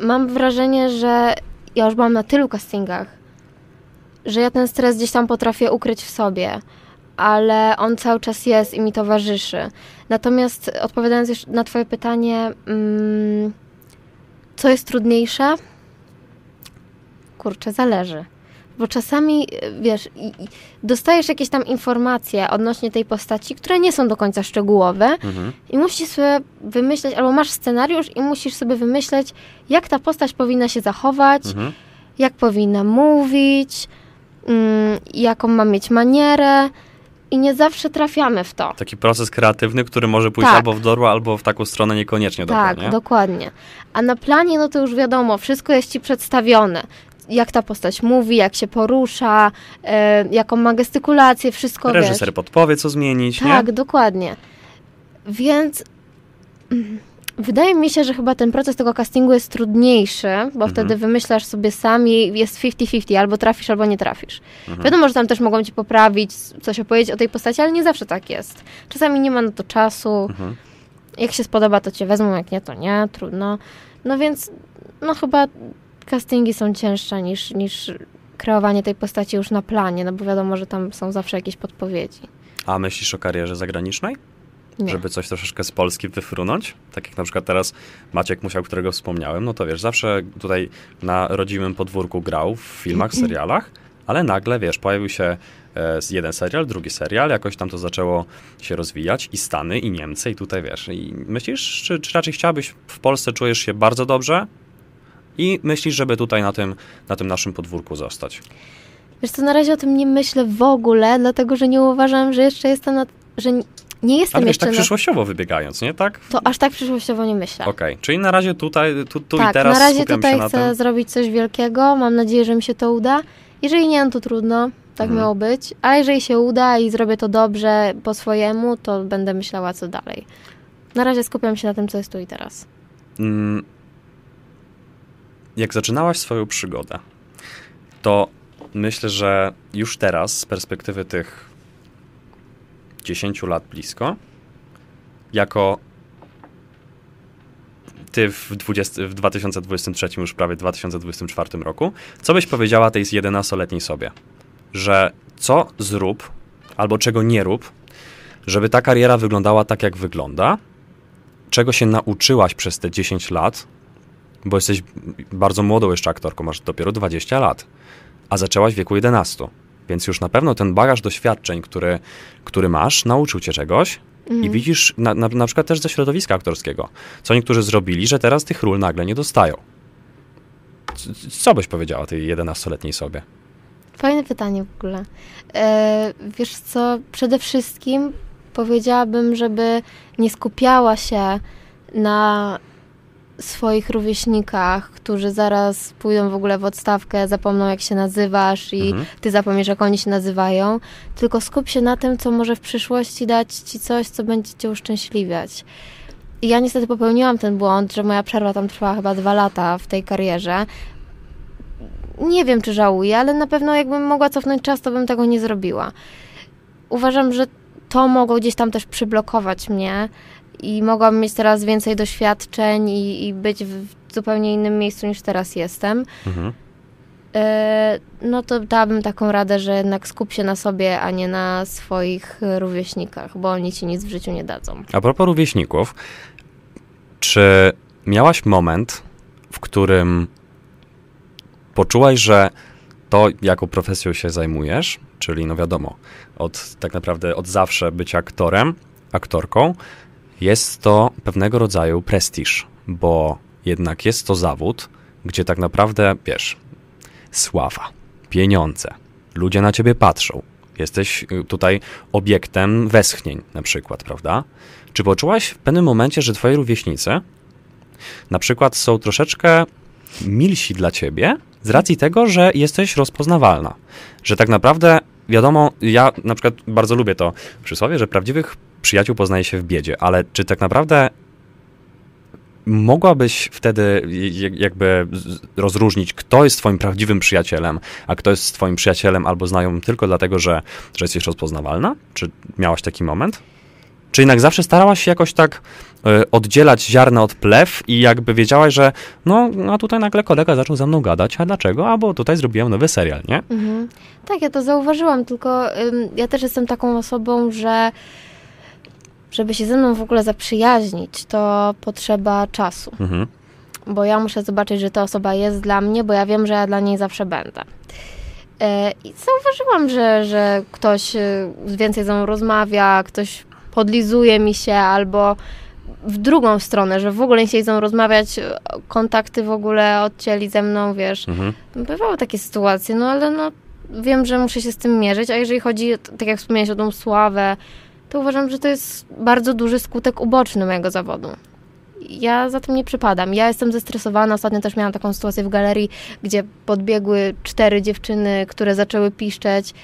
[0.00, 1.34] mam wrażenie, że
[1.76, 3.08] ja już byłam na tylu castingach,
[4.26, 6.60] że ja ten stres gdzieś tam potrafię ukryć w sobie,
[7.16, 9.70] ale on cały czas jest i mi towarzyszy.
[10.08, 13.52] Natomiast odpowiadając jeszcze na twoje pytanie, mm,
[14.56, 15.54] co jest trudniejsze?
[17.38, 18.24] Kurczę, zależy.
[18.78, 19.46] Bo czasami,
[19.80, 20.08] wiesz,
[20.82, 25.52] dostajesz jakieś tam informacje odnośnie tej postaci, które nie są do końca szczegółowe Mhm.
[25.70, 29.34] i musisz sobie wymyśleć, albo masz scenariusz i musisz sobie wymyśleć,
[29.68, 31.72] jak ta postać powinna się zachować, Mhm.
[32.18, 33.88] jak powinna mówić,
[34.46, 36.68] mm, jaką ma mieć manierę
[37.30, 38.74] i nie zawsze trafiamy w to.
[38.76, 40.56] Taki proces kreatywny, który może pójść Tak.
[40.56, 42.90] albo w dobrą, albo w taką stronę niekoniecznie dobrą, Tak, nie?
[42.90, 43.50] dokładnie.
[43.92, 46.82] A na planie, no to już wiadomo, wszystko jest ci przedstawione.
[47.28, 49.52] Jak ta postać mówi, jak się porusza,
[49.84, 52.02] e, jaką ma gestykulację, wszystko wiesz.
[52.02, 53.72] Reżyser podpowie, co zmienić, Tak, nie?
[53.72, 54.36] dokładnie.
[55.26, 55.84] Więc
[56.72, 56.98] mm,
[57.40, 60.70] wydaje mi się, że chyba ten proces tego castingu jest trudniejszy, bo Mhm.
[60.70, 64.40] wtedy wymyślasz sobie sam i jest 50-50, albo trafisz, albo nie trafisz.
[64.68, 64.84] Mhm.
[64.84, 68.06] Wiadomo, że tam też mogą ci poprawić, coś opowiedzieć o tej postaci, ale nie zawsze
[68.06, 68.64] tak jest.
[68.88, 70.26] Czasami nie ma na to czasu.
[70.30, 70.56] Mhm.
[71.18, 73.58] Jak się spodoba, to cię wezmą, jak nie, to nie, trudno.
[74.04, 74.50] No więc,
[75.00, 75.46] no chyba
[76.06, 77.90] castingi są cięższe niż, niż
[78.38, 82.20] kreowanie tej postaci już na planie, no bo wiadomo, że tam są zawsze jakieś podpowiedzi.
[82.66, 84.16] A myślisz o karierze zagranicznej?
[84.80, 84.92] Nie.
[84.92, 86.74] żeby coś troszeczkę z Polski wyfrunąć.
[86.92, 87.72] Tak jak na przykład teraz
[88.12, 90.68] Maciek Musiał, którego wspomniałem, no to wiesz, zawsze tutaj
[91.02, 93.70] na rodzimym podwórku grał w filmach, serialach,
[94.06, 95.36] ale nagle, wiesz, pojawił się
[95.76, 98.24] e, jeden serial, drugi serial, jakoś tam to zaczęło
[98.62, 102.74] się rozwijać i Stany, i Niemcy, i tutaj, wiesz, i myślisz, czy, czy raczej chciałabyś
[102.86, 104.46] w Polsce, czujesz się bardzo dobrze
[105.38, 106.74] i myślisz, żeby tutaj na tym,
[107.08, 108.42] na tym naszym podwórku zostać?
[109.22, 112.42] Wiesz co, na razie o tym nie myślę w ogóle, dlatego że nie uważam, że
[112.42, 113.06] jeszcze jestem na,
[113.38, 113.50] że
[114.02, 115.94] nie jestem Ale wiesz, jeszcze tak przyszłościowo wybiegając, nie?
[115.94, 116.18] Tak?
[116.18, 117.64] To aż tak przyszłościowo nie myślę.
[117.66, 120.74] Okej, czyli na razie tutaj, tu, tu tak, i teraz na razie tutaj chcę tym.
[120.74, 121.96] zrobić coś wielkiego.
[121.96, 123.20] Mam nadzieję, że mi się to uda.
[123.62, 124.70] Jeżeli nie, no to trudno.
[124.96, 125.18] Tak Mhm.
[125.20, 125.74] miało być.
[125.82, 130.26] A jeżeli się uda i zrobię to dobrze po swojemu, to będę myślała, co dalej.
[130.94, 132.66] Na razie skupiam się na tym, co jest tu i teraz.
[133.20, 133.64] Mm,
[135.56, 136.98] Jak zaczynałaś swoją przygodę,
[138.02, 138.28] to
[138.74, 141.49] myślę, że już teraz, z perspektywy tych
[143.00, 144.16] 10 lat blisko,
[145.32, 145.78] jako
[148.12, 154.10] ty w, 20, w 2023, już prawie 2024 roku, co byś powiedziała tej 11-letniej sobie?
[154.72, 156.30] Że co zrób,
[156.76, 157.72] albo czego nie rób,
[158.46, 160.58] żeby ta kariera wyglądała tak, jak wygląda,
[161.50, 163.66] czego się nauczyłaś przez te 10 lat,
[164.44, 164.82] bo jesteś
[165.32, 167.66] bardzo młodą jeszcze aktorką, masz dopiero 20 lat,
[168.30, 169.48] a zaczęłaś w wieku 11.
[169.90, 171.98] Więc już na pewno ten bagaż doświadczeń, który,
[172.44, 174.00] który masz, nauczył cię czegoś
[174.42, 176.88] i widzisz na, na, na przykład też ze środowiska aktorskiego,
[177.22, 179.54] co niektórzy zrobili, że teraz tych ról nagle nie dostają.
[180.94, 183.22] C- c- Co byś powiedziała tej 11-letniej sobie?
[183.98, 185.04] Fajne pytanie w ogóle.
[185.54, 188.12] E, wiesz co, przede wszystkim
[188.54, 189.82] powiedziałabym, żeby
[190.18, 191.40] nie skupiała się
[191.94, 192.58] na
[193.40, 199.06] swoich rówieśnikach, którzy zaraz pójdą w ogóle w odstawkę, zapomną jak się nazywasz i Mhm.
[199.20, 200.80] ty zapomnisz jak oni się nazywają,
[201.16, 204.70] tylko skup się na tym, co może w przyszłości dać ci coś, co będzie cię
[204.70, 205.64] uszczęśliwiać.
[206.42, 209.86] I ja niestety popełniłam ten błąd, że moja przerwa tam trwała chyba dwa lata w
[209.86, 210.66] tej karierze.
[212.20, 215.40] Nie wiem, czy żałuję, ale na pewno jakbym mogła cofnąć czas, to bym tego nie
[215.40, 215.92] zrobiła.
[216.88, 217.46] Uważam, że
[217.88, 220.08] to mogło gdzieś tam też przyblokować mnie
[220.62, 225.56] i mogłabym mieć teraz więcej doświadczeń i, i być w zupełnie innym miejscu niż teraz
[225.56, 226.04] jestem.
[226.26, 226.52] Mhm.
[227.34, 231.64] E, no to dałabym taką radę, że jednak skup się na sobie, a nie na
[231.66, 234.82] swoich rówieśnikach, bo oni ci nic w życiu nie dadzą.
[234.92, 235.94] A propos rówieśników,
[237.20, 237.72] czy
[238.06, 239.02] miałaś moment,
[239.52, 240.26] w którym
[241.74, 242.50] poczułaś, że
[243.10, 245.96] to, jaką profesją się zajmujesz, czyli no wiadomo,
[246.38, 248.74] od tak naprawdę od zawsze być aktorem,
[249.12, 249.74] aktorką,
[250.40, 254.88] jest to pewnego rodzaju prestiż, bo jednak jest to zawód,
[255.24, 256.56] gdzie tak naprawdę, wiesz,
[257.30, 257.88] sława,
[258.30, 258.94] pieniądze,
[259.34, 260.42] ludzie na ciebie patrzą,
[260.78, 261.80] jesteś y, tutaj
[262.12, 264.44] obiektem westchnień na przykład, prawda?
[264.92, 267.20] Czy poczułaś w pewnym momencie, że twoi rówieśnicy
[268.30, 269.64] na przykład są troszeczkę
[270.26, 273.74] milsi dla ciebie z racji tego, że jesteś rozpoznawalna?
[274.24, 274.98] Że tak naprawdę,
[275.30, 277.32] wiadomo, ja na przykład bardzo lubię to
[277.64, 281.10] przysłowie, że prawdziwych przyjaciół poznaje się w biedzie, ale czy tak naprawdę
[282.66, 284.02] mogłabyś wtedy
[284.52, 285.06] jakby
[285.56, 290.38] rozróżnić, kto jest twoim prawdziwym przyjacielem, a kto jest twoim przyjacielem albo znajomym tylko dlatego,
[290.38, 290.62] że,
[290.96, 291.96] że jesteś rozpoznawalna?
[292.14, 293.42] Czy miałaś taki moment?
[294.12, 295.60] Czy jednak zawsze starałaś się jakoś tak
[296.06, 298.92] y, oddzielać ziarna od plew i jakby wiedziałaś, że
[299.26, 301.88] no, a tutaj nagle kolega zaczął ze mną gadać, a dlaczego?
[301.88, 303.42] A bo tutaj zrobiłem nowy serial, nie?
[303.50, 303.88] Mhm.
[304.26, 307.92] Tak, ja to zauważyłam, tylko ym, ja też jestem taką osobą, że
[309.30, 312.90] żeby się ze mną w ogóle zaprzyjaźnić, to potrzeba czasu.
[313.00, 313.26] Mhm.
[313.86, 316.66] Bo ja muszę zobaczyć, że ta osoba jest dla mnie, bo ja wiem, że ja
[316.66, 317.62] dla niej zawsze będę.
[318.60, 324.74] E, I zauważyłam, że, że ktoś e, więcej ze mną rozmawia, ktoś podlizuje mi się,
[324.74, 325.36] albo
[326.04, 328.40] w drugą stronę, że w ogóle nie chcieli ze mną rozmawiać,
[328.88, 331.28] kontakty w ogóle odcięli ze mną, wiesz.
[331.28, 331.52] Mhm.
[331.76, 333.52] Bywały takie sytuacje, no ale no
[333.90, 336.90] wiem, że muszę się z tym mierzyć, a jeżeli chodzi, tak jak wspomniałeś o tą
[336.90, 337.56] sławę,
[338.10, 341.28] to uważam, że to jest bardzo duży skutek uboczny mojego zawodu.
[342.08, 343.34] Ja za tym nie przypadam.
[343.34, 344.34] Ja jestem zestresowana.
[344.34, 345.90] Ostatnio też miałam taką sytuację w galerii,
[346.22, 349.74] gdzie podbiegły cztery dziewczyny, które zaczęły piszczeć.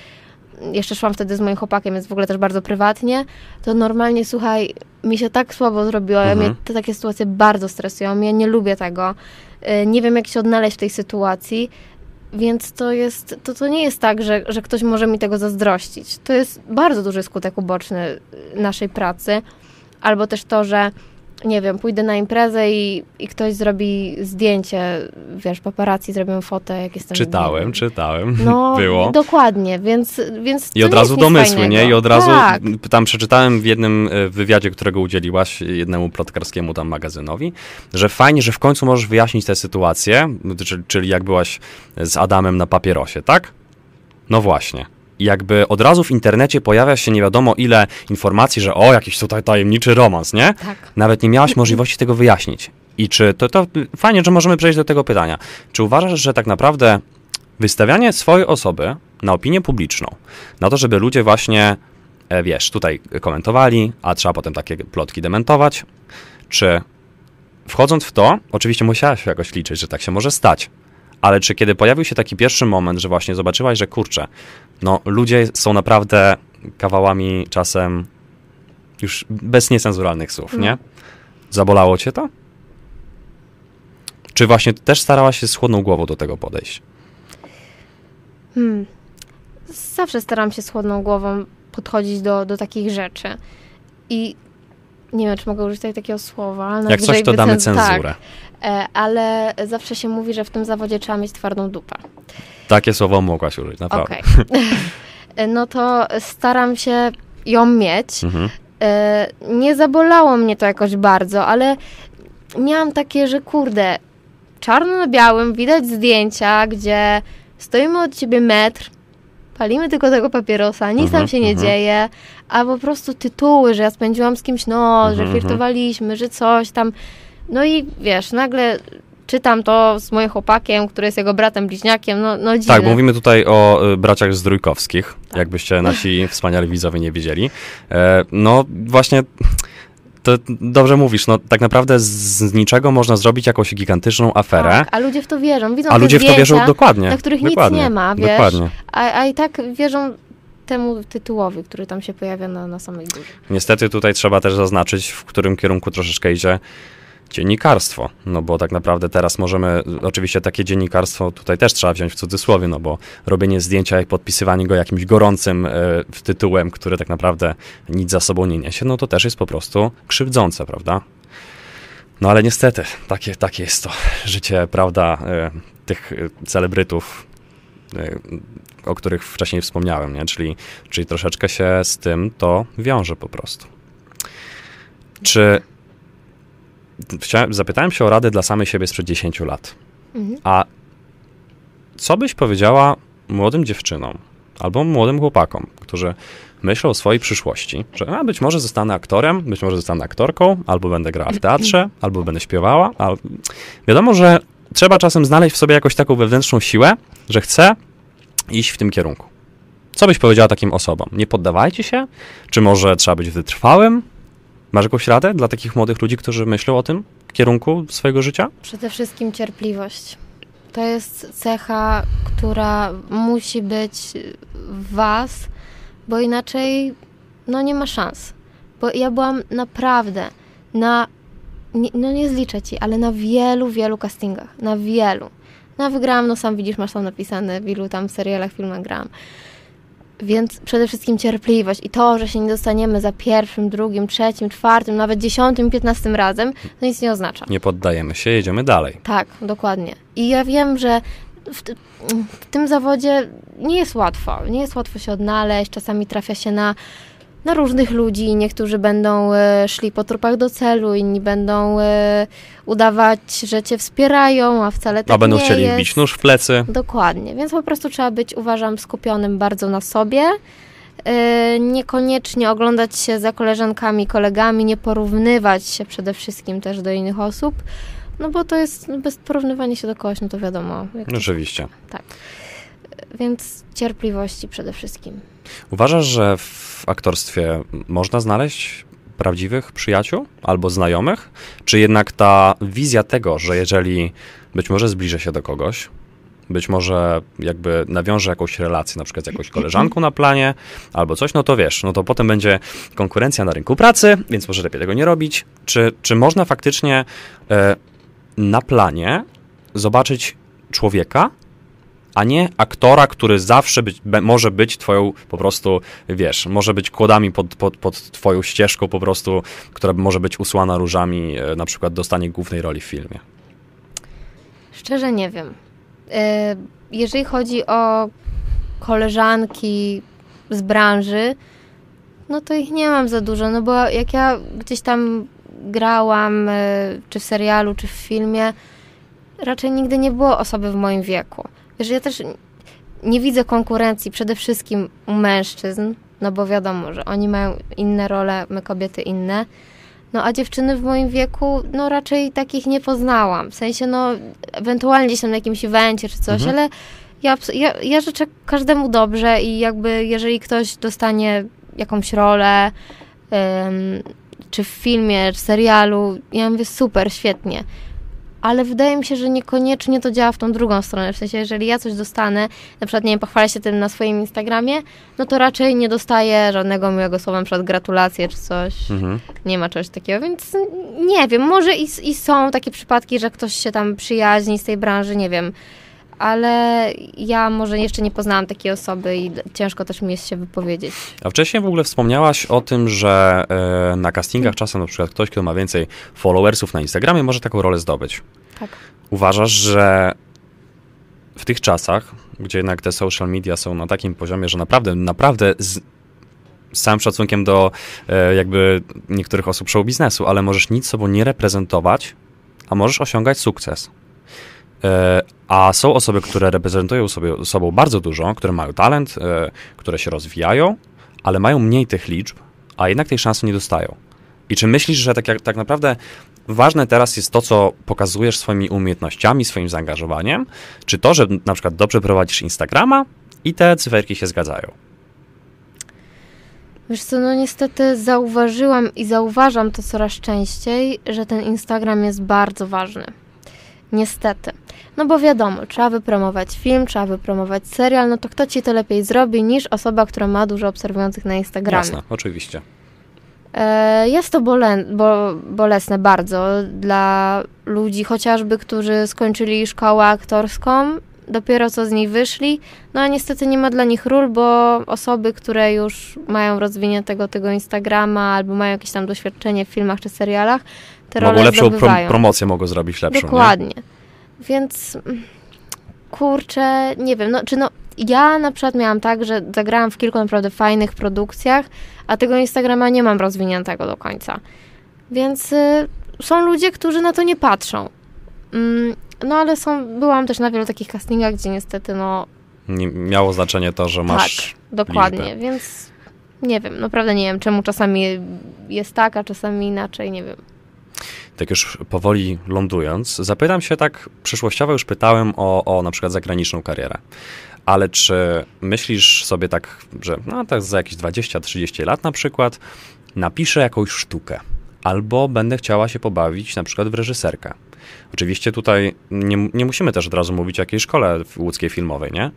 [0.73, 3.25] Jeszcze szłam wtedy z moim chłopakiem, więc w ogóle też bardzo prywatnie.
[3.63, 6.21] To normalnie, słuchaj, mi się tak słabo zrobiło.
[6.21, 6.39] Mhm.
[6.39, 8.21] Mnie te takie sytuacje bardzo stresują.
[8.21, 9.15] Ja nie lubię tego.
[9.83, 11.71] Y, Nie wiem, jak się odnaleźć w tej sytuacji.
[12.33, 16.19] Więc to jest, to, to nie jest tak, że, że ktoś może mi tego zazdrościć.
[16.25, 18.21] To jest bardzo duży skutek uboczny
[18.57, 19.43] y, naszej pracy.
[20.01, 20.91] Albo też to, że
[21.45, 26.97] nie wiem, pójdę na imprezę i, i ktoś zrobi zdjęcie, wiesz, paparazzi zrobią fotę, jak
[26.97, 27.17] jestem...
[27.17, 29.11] Czytałem, czytałem, No, było.
[29.11, 31.89] dokładnie, więc, więc I od razu domysły, nie?
[31.89, 36.89] I od razu Tak, tam przeczytałem w jednym e, wywiadzie, którego udzieliłaś jednemu plotkarskiemu tam
[36.89, 37.53] magazynowi,
[37.95, 40.37] że fajnie, że w końcu możesz wyjaśnić tę sytuację,
[40.89, 41.61] czyli jak byłaś
[41.97, 43.53] z Adamem na papierosie, tak?
[44.31, 44.96] No właśnie.
[45.19, 49.43] Jakby od razu w internecie pojawia się nie wiadomo ile informacji, że o, jakiś tutaj
[49.43, 50.55] tajemniczy romans, nie?
[50.55, 50.77] tak.
[50.97, 52.71] Nawet nie miałaś możliwości tego wyjaśnić.
[52.99, 55.39] I czy to, to fajnie, że możemy przejść do tego pytania.
[55.73, 57.01] Czy uważasz, że tak naprawdę
[57.61, 60.15] wystawianie swojej osoby na opinię publiczną,
[60.61, 61.77] na to, żeby ludzie właśnie
[62.29, 65.85] e, wiesz, tutaj komentowali, a trzeba potem takie plotki dementować,
[66.49, 66.81] czy
[67.69, 70.71] wchodząc w to, oczywiście musiałaś jakoś liczyć, że tak się może stać,
[71.21, 74.27] ale czy kiedy pojawił się taki pierwszy moment, że właśnie zobaczyłaś, że kurczę,
[74.83, 76.37] no ludzie są naprawdę
[76.79, 78.07] kawałami czasem
[79.03, 80.63] już bez niecenzuralnych słów, Mhm.
[80.63, 80.79] nie?
[81.51, 82.29] Zabolało cię to?
[84.35, 86.83] Czy właśnie też starałaś się z chłodną głową do tego podejść?
[88.55, 88.87] Hmm.
[89.95, 93.29] Zawsze staram się z chłodną głową podchodzić do, do takich rzeczy.
[94.11, 94.37] I
[95.13, 96.67] nie wiem, czy mogę użyć tutaj takiego słowa.
[96.69, 98.15] ale Jak coś, to damy wycen- cenzurę.
[98.61, 101.97] Tak, ale zawsze się mówi, że w tym zawodzie trzeba mieć twardą dupę.
[102.69, 104.15] Takie słowo mogłaś użyć, naprawdę.
[104.15, 104.23] Okej.
[105.37, 107.11] E, no to staram się
[107.47, 108.25] ją mieć.
[108.25, 108.49] Mhm.
[108.83, 111.77] E, nie zabolało mnie to jakoś bardzo, ale
[112.59, 113.99] miałam takie, że kurde,
[114.61, 117.23] czarno na białym widać zdjęcia, gdzie
[117.59, 118.91] stoimy od ciebie metr,
[119.59, 121.67] palimy tylko tego papierosa, nic Mhm, nam się nie mhm.
[121.67, 122.09] dzieje,
[122.49, 126.71] a po prostu tytuły, że ja spędziłam z kimś noc, Mhm, że flirtowaliśmy, że coś
[126.71, 126.93] tam.
[127.49, 128.79] No i wiesz, nagle
[129.27, 132.75] czytam to z moim chłopakiem, który jest jego bratem bliźniakiem, no, no dziwne.
[132.75, 135.39] Tak, bo mówimy tutaj o y, braciach Zdrójkowskich, Tak.
[135.39, 137.51] jakbyście nasi wspaniali widzowie nie wiedzieli.
[137.91, 139.23] E, no właśnie,
[140.23, 144.99] to dobrze mówisz, no tak naprawdę z, niczego można zrobić jakąś gigantyczną aferę, Tak, a
[144.99, 147.09] ludzie w to wierzą, widzą a ludzie w to wierzą dokładnie.
[147.09, 148.71] na których dokładnie, nic nie ma, wiesz, Dokładnie.
[148.93, 150.15] A, a i tak wierzą
[150.67, 153.33] temu tytułowi, który tam się pojawia na, na samej górze.
[153.51, 156.59] Niestety tutaj trzeba też zaznaczyć, w którym kierunku troszeczkę idzie
[157.31, 162.17] dziennikarstwo, no bo tak naprawdę teraz możemy, oczywiście takie dziennikarstwo tutaj też trzeba wziąć w
[162.17, 165.69] cudzysłowie, no bo robienie zdjęcia i podpisywanie go jakimś gorącym
[166.13, 167.55] w tytułem, który tak naprawdę
[167.89, 171.01] nic za sobą nie niesie, no to też jest po prostu krzywdzące, prawda?
[172.21, 173.91] No ale niestety, takie, takie jest to
[174.25, 175.51] życie, prawda, e,
[175.87, 176.13] tych
[176.47, 177.27] celebrytów,
[177.97, 178.19] e,
[178.87, 180.25] o których wcześniej wspomniałem, nie?
[180.25, 180.57] Czyli,
[180.89, 183.67] czyli troszeczkę się z tym to wiąże po prostu.
[185.23, 185.61] Czy
[187.21, 189.75] chciałem, zapytałem się o radę dla samej siebie sprzed 10 lat.
[190.15, 190.41] Mhm.
[190.45, 190.65] A
[191.97, 192.97] co byś powiedziała
[193.29, 194.19] młodym dziewczynom
[194.59, 196.15] albo młodym chłopakom, którzy
[196.63, 200.89] myślą o swojej przyszłości, że a, być może zostanę aktorem, być może zostanę aktorką, albo
[200.89, 202.91] będę grała w teatrze, albo będę śpiewała.
[202.99, 203.17] Al...
[203.89, 204.39] Wiadomo, że
[204.75, 206.93] trzeba czasem znaleźć w sobie jakąś taką wewnętrzną siłę,
[207.29, 207.77] że chcę
[208.51, 209.27] iść w tym kierunku.
[209.95, 211.09] Co byś powiedziała takim osobom?
[211.13, 212.07] Nie poddawajcie się?
[212.51, 214.03] Czy może trzeba być wytrwałym?
[214.73, 218.49] Masz jakąś radę dla takich młodych ludzi, którzy myślą o tym kierunku swojego życia?
[218.63, 220.19] Przede wszystkim cierpliwość.
[220.73, 224.13] To jest cecha, która musi być
[224.55, 225.49] w was,
[226.09, 226.95] bo inaczej
[227.49, 228.33] no nie ma szans.
[228.81, 230.29] Bo ja byłam naprawdę
[230.75, 231.07] na,
[231.95, 234.59] no nie zliczę ci, ale na wielu, wielu castingach.
[234.59, 235.31] Na wielu.
[235.79, 239.09] No wygrałam, no sam widzisz, masz tam napisane, w ilu tam serialach, filmach grałam.
[240.21, 244.97] Więc przede wszystkim cierpliwość i to, że się nie dostaniemy za pierwszym, drugim, trzecim, czwartym,
[244.97, 247.47] nawet dziesiątym, piętnastym razem, to nic nie oznacza.
[247.49, 249.01] Nie poddajemy się, jedziemy dalej.
[249.03, 249.95] Tak, dokładnie.
[250.17, 251.01] I ja wiem, że
[251.53, 251.63] w,
[252.41, 254.39] w tym zawodzie nie jest łatwo.
[254.51, 255.71] Nie jest łatwo się odnaleźć.
[255.71, 256.75] Czasami trafia się na,
[257.47, 258.35] na różnych ludzi.
[258.35, 262.27] Niektórzy będą e, szli po trupach do celu, inni będą e,
[262.67, 265.75] udawać, że cię wspierają, a wcale tak A będą nie chcieli jest.
[265.75, 266.65] wbić nóż w plecy.
[266.69, 270.23] Dokładnie, więc po prostu trzeba być, uważam, skupionym bardzo na sobie.
[271.05, 277.21] Yy, niekoniecznie oglądać się za koleżankami, kolegami, nie porównywać się przede wszystkim też do innych
[277.21, 277.55] osób,
[278.19, 280.87] no bo to jest, no bez porównywania się do kogoś, no to wiadomo.
[280.95, 281.69] Jak to, Oczywiście.
[283.19, 285.21] Więc cierpliwości przede wszystkim.
[285.71, 288.85] Uważasz, że w aktorstwie można znaleźć
[289.19, 291.31] prawdziwych przyjaciół albo znajomych?
[291.65, 294.13] Czy jednak ta wizja tego, że jeżeli
[294.55, 295.89] być może zbliżę się do kogoś,
[296.51, 300.55] być może jakby nawiążę jakąś relację, na przykład z jakąś koleżanką na planie,
[300.93, 302.59] albo coś, no to wiesz, no to potem będzie
[302.95, 305.45] konkurencja na rynku pracy, więc może lepiej tego nie robić.
[305.65, 307.05] Czy, czy można faktycznie
[307.51, 307.77] e,
[308.37, 309.25] na planie
[309.75, 310.37] zobaczyć
[310.71, 311.31] człowieka,
[312.17, 316.91] a nie aktora, który zawsze być, be, może być twoją po prostu, wiesz, może być
[316.91, 321.65] kłodami pod, pod, pod twoją ścieżką po prostu, która może być usłana różami, e, na
[321.65, 323.19] przykład dostanie głównej roli w filmie.
[324.73, 325.55] Szczerze nie wiem.
[326.07, 326.15] Yy,
[326.93, 328.09] jeżeli chodzi o
[328.81, 330.03] koleżanki
[330.51, 331.35] z branży,
[332.29, 335.27] no to ich nie mam za dużo, no bo jak ja gdzieś tam
[335.63, 338.53] grałam, yy, czy w serialu, czy w filmie,
[339.39, 341.49] raczej nigdy nie było osoby w moim wieku.
[341.79, 342.23] Wiesz, ja też
[343.03, 348.47] nie widzę konkurencji przede wszystkim u mężczyzn, no bo wiadomo, że oni mają inne role,
[348.49, 349.47] my kobiety inne.
[350.13, 353.51] No a dziewczyny w moim wieku, no raczej takich nie poznałam.
[353.51, 354.11] W sensie, no
[354.53, 356.51] ewentualnie tam na jakimś evencie czy coś, Mhm.
[356.59, 356.69] ale
[357.23, 361.45] ja, ja, ja życzę każdemu dobrze i jakby jeżeli ktoś dostanie
[361.77, 362.71] jakąś rolę,
[363.67, 364.03] ym,
[364.51, 367.65] czy w filmie, czy serialu, ja mówię super, świetnie.
[368.47, 371.13] Ale wydaje mi się, że niekoniecznie to działa w tą drugą stronę.
[371.13, 372.49] W sensie, jeżeli ja coś dostanę,
[372.81, 374.75] na przykład, nie wiem, pochwalę się tym na swoim Instagramie,
[375.19, 378.91] no to raczej nie dostaję żadnego miłego słowa, na przykład gratulacje czy coś.
[378.91, 379.21] Mhm.
[379.47, 380.57] Nie ma czegoś takiego, więc
[381.07, 384.77] nie wiem, może i, i są takie przypadki, że ktoś się tam przyjaźni z tej
[384.77, 385.53] branży, nie wiem.
[386.19, 390.95] Ale ja może jeszcze nie poznałam takiej osoby i ciężko też mi jest się wypowiedzieć.
[391.25, 393.45] A wcześniej w ogóle wspomniałaś o tym, że
[393.93, 397.63] e, na castingach czasem na przykład ktoś, kto ma więcej followersów na Instagramie, może taką
[397.63, 398.23] rolę zdobyć.
[398.61, 398.71] Tak.
[399.11, 400.13] Uważasz, że
[401.39, 405.55] w tych czasach, gdzie jednak te social media są na takim poziomie, że naprawdę, naprawdę
[405.59, 405.81] z,
[406.73, 407.71] z całym szacunkiem do
[408.09, 412.17] e, jakby niektórych osób show biznesu, ale możesz nic sobą nie reprezentować,
[412.69, 413.91] a możesz osiągać sukces.
[414.87, 419.99] E, a są osoby, które reprezentują sobie sobą bardzo dużo, które mają talent, e, które
[419.99, 420.77] się rozwijają,
[421.23, 422.37] ale mają mniej tych liczb,
[422.77, 423.95] a jednak tej szansy nie dostają.
[424.51, 425.97] I czy myślisz, że tak, jak, tak naprawdę
[426.49, 430.47] ważne teraz jest to, co pokazujesz swoimi umiejętnościami, swoim zaangażowaniem,
[430.85, 433.05] czy to, że na przykład dobrze prowadzisz Instagrama
[433.45, 434.73] i te cyferki się zgadzają?
[436.91, 442.67] Wiesz co, no niestety zauważyłam i zauważam to coraz częściej, że ten Instagram jest bardzo
[442.67, 443.05] ważny.
[443.93, 444.51] Niestety.
[444.97, 449.05] No bo wiadomo, trzeba wypromować film, trzeba wypromować serial, no to kto ci to lepiej
[449.05, 451.87] zrobi niż osoba, która ma dużo obserwujących na Instagramie.
[451.87, 452.61] Jasne, oczywiście.
[453.55, 460.87] E, Jest to bole, bo, bolesne bardzo dla ludzi, chociażby, którzy skończyli szkołę aktorską,
[461.29, 462.61] dopiero co z niej wyszli,
[462.95, 467.51] no a niestety nie ma dla nich ról, bo osoby, które już mają rozwiniętego tego
[467.51, 470.63] Instagrama albo mają jakieś tam doświadczenie w filmach czy serialach,
[471.11, 473.21] te Mogą role lepszą prom- promocję mogą zrobić lepszą.
[473.21, 473.75] Dokładnie.
[474.41, 475.23] Więc mm,
[476.11, 480.19] kurczę, nie wiem, no czy no ja na przykład miałam tak, że zagrałam w kilku
[480.19, 481.67] naprawdę fajnych produkcjach,
[482.07, 484.41] a tego Instagrama nie mam rozwiniętego do końca.
[485.11, 485.89] Więc y,
[486.23, 487.89] są ludzie, którzy na to nie patrzą.
[488.53, 492.27] Mm, no ale są, byłam też na wielu takich castingach, gdzie niestety no
[492.69, 492.87] Nie?
[492.87, 495.41] miało znaczenie to, że masz tak, dokładnie, liczbę.
[495.41, 495.91] więc
[496.43, 498.05] nie wiem, naprawdę nie wiem, czemu czasami
[498.69, 500.37] jest tak, a czasami inaczej, nie wiem.
[501.37, 506.63] tak już powoli lądując, zapytam się tak przyszłościowo, już pytałem o, o na przykład zagraniczną
[506.63, 506.99] karierę.
[507.67, 512.59] Ale czy myślisz sobie tak, że no tak za jakieś 20-30 lat na przykład
[513.17, 514.41] napiszę jakąś sztukę
[514.87, 517.55] albo będę chciała się pobawić na przykład w reżyserkę.
[518.15, 522.31] Oczywiście tutaj nie, nie musimy też od razu mówić o jakiejś szkole łódzkiej filmowej, nie?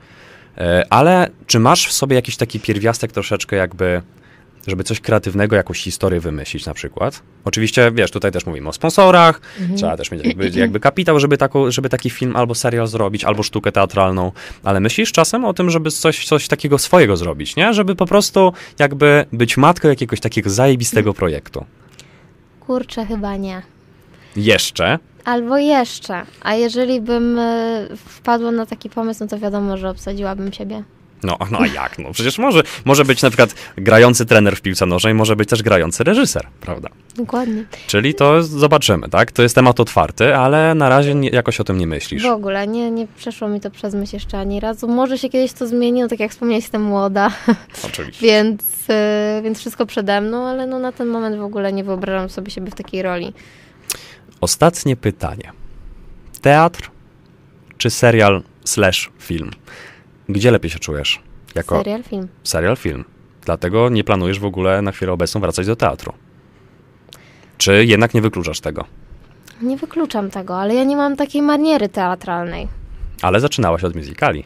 [0.57, 4.01] E, Ale czy masz w sobie jakiś taki pierwiastek troszeczkę jakby
[4.67, 7.21] żeby coś kreatywnego, jakąś historię wymyślić na przykład.
[7.45, 9.41] Oczywiście, wiesz, tutaj też mówimy o sponsorach,
[9.77, 13.43] trzeba też mieć jakby, jakby kapitał, żeby, taką, żeby taki film albo serial zrobić, albo
[13.43, 14.31] sztukę teatralną,
[14.63, 17.73] ale myślisz czasem o tym, żeby coś, coś takiego swojego zrobić, nie?
[17.73, 21.65] Żeby po prostu jakby być matką jakiegoś takiego zajebistego projektu.
[22.69, 23.62] Kurczę, chyba nie.
[24.36, 26.21] Jeszcze, Albo jeszcze.
[26.41, 30.84] A jeżeli bym e, wpadła na taki pomysł, no to wiadomo, że obsadziłabym siebie.
[31.23, 31.99] No, no a jak?
[31.99, 35.63] No przecież może, może być na przykład grający trener w piłce nożnej, może być też
[35.63, 36.89] grający reżyser, prawda?
[37.15, 37.65] Dokładnie.
[37.88, 39.32] Czyli to zobaczymy, tak?
[39.32, 42.23] To jest temat otwarty, ale na razie nie, jakoś o tym nie myślisz.
[42.23, 44.88] W ogóle nie, nie przeszło mi to przez myśl jeszcze ani razu.
[44.88, 47.32] Może się kiedyś to zmieni, no tak jak wspomniałeś, jestem młoda,
[47.88, 48.25] Oczywiście.
[48.25, 52.29] więc, e, więc wszystko przede mną, ale no na ten moment w ogóle nie wyobrażam
[52.29, 53.34] sobie siebie w takiej roli.
[54.41, 55.51] Ostatnie pytanie.
[56.41, 56.91] Teatr
[57.77, 59.51] czy serial slash film?
[60.30, 61.22] Gdzie lepiej się czujesz?
[61.56, 62.28] Jako Serial, film.
[62.44, 63.04] serial, film.
[63.46, 66.13] Dlatego nie planujesz w ogóle na chwilę obecną wracać do teatru.
[67.58, 68.86] Czy jednak nie wykluczasz tego?
[69.62, 72.68] Nie wykluczam tego, ale ja nie mam takiej maniery teatralnej.
[73.22, 74.44] Ale zaczynałaś od musicali.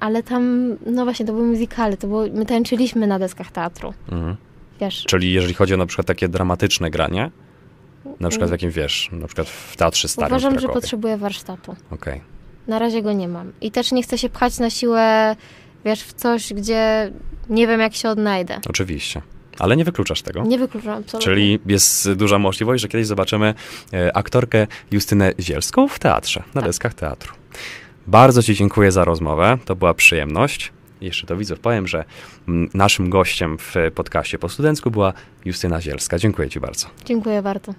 [0.00, 3.94] Ale tam, no właśnie, to były muzykale, to było, my tańczyliśmy na deskach teatru.
[4.12, 4.36] Mhm.
[4.80, 7.30] Wiesz, Czyli jeżeli chodzi o na przykład takie dramatyczne granie,
[8.20, 11.76] na przykład w jakim wiesz, na przykład w Teatrze Starym uważam, że potrzebuję warsztatu.
[11.90, 12.20] Okej.
[12.70, 13.52] Na razie go nie mam.
[13.60, 15.36] I też nie chcę się pchać na siłę,
[15.84, 17.12] wiesz, w coś, gdzie
[17.48, 18.60] nie wiem, jak się odnajdę.
[18.68, 19.22] Oczywiście.
[19.58, 20.42] Ale nie wykluczasz tego.
[20.42, 21.20] Nie wykluczam absolutnie.
[21.24, 23.54] Czyli jest duża możliwość, że kiedyś zobaczymy
[23.92, 26.70] e, aktorkę Justynę Zielską w teatrze, na Tak.
[26.70, 27.32] deskach teatru.
[28.06, 30.72] Bardzo Ci dziękuję za rozmowę, to była przyjemność.
[31.00, 32.04] Jeszcze do widzów powiem, że
[32.74, 35.12] naszym gościem w podcaście po studencku była
[35.44, 36.18] Justyna Zielska.
[36.18, 36.86] Dziękuję Ci bardzo.
[37.04, 37.74] Dziękuję bardzo.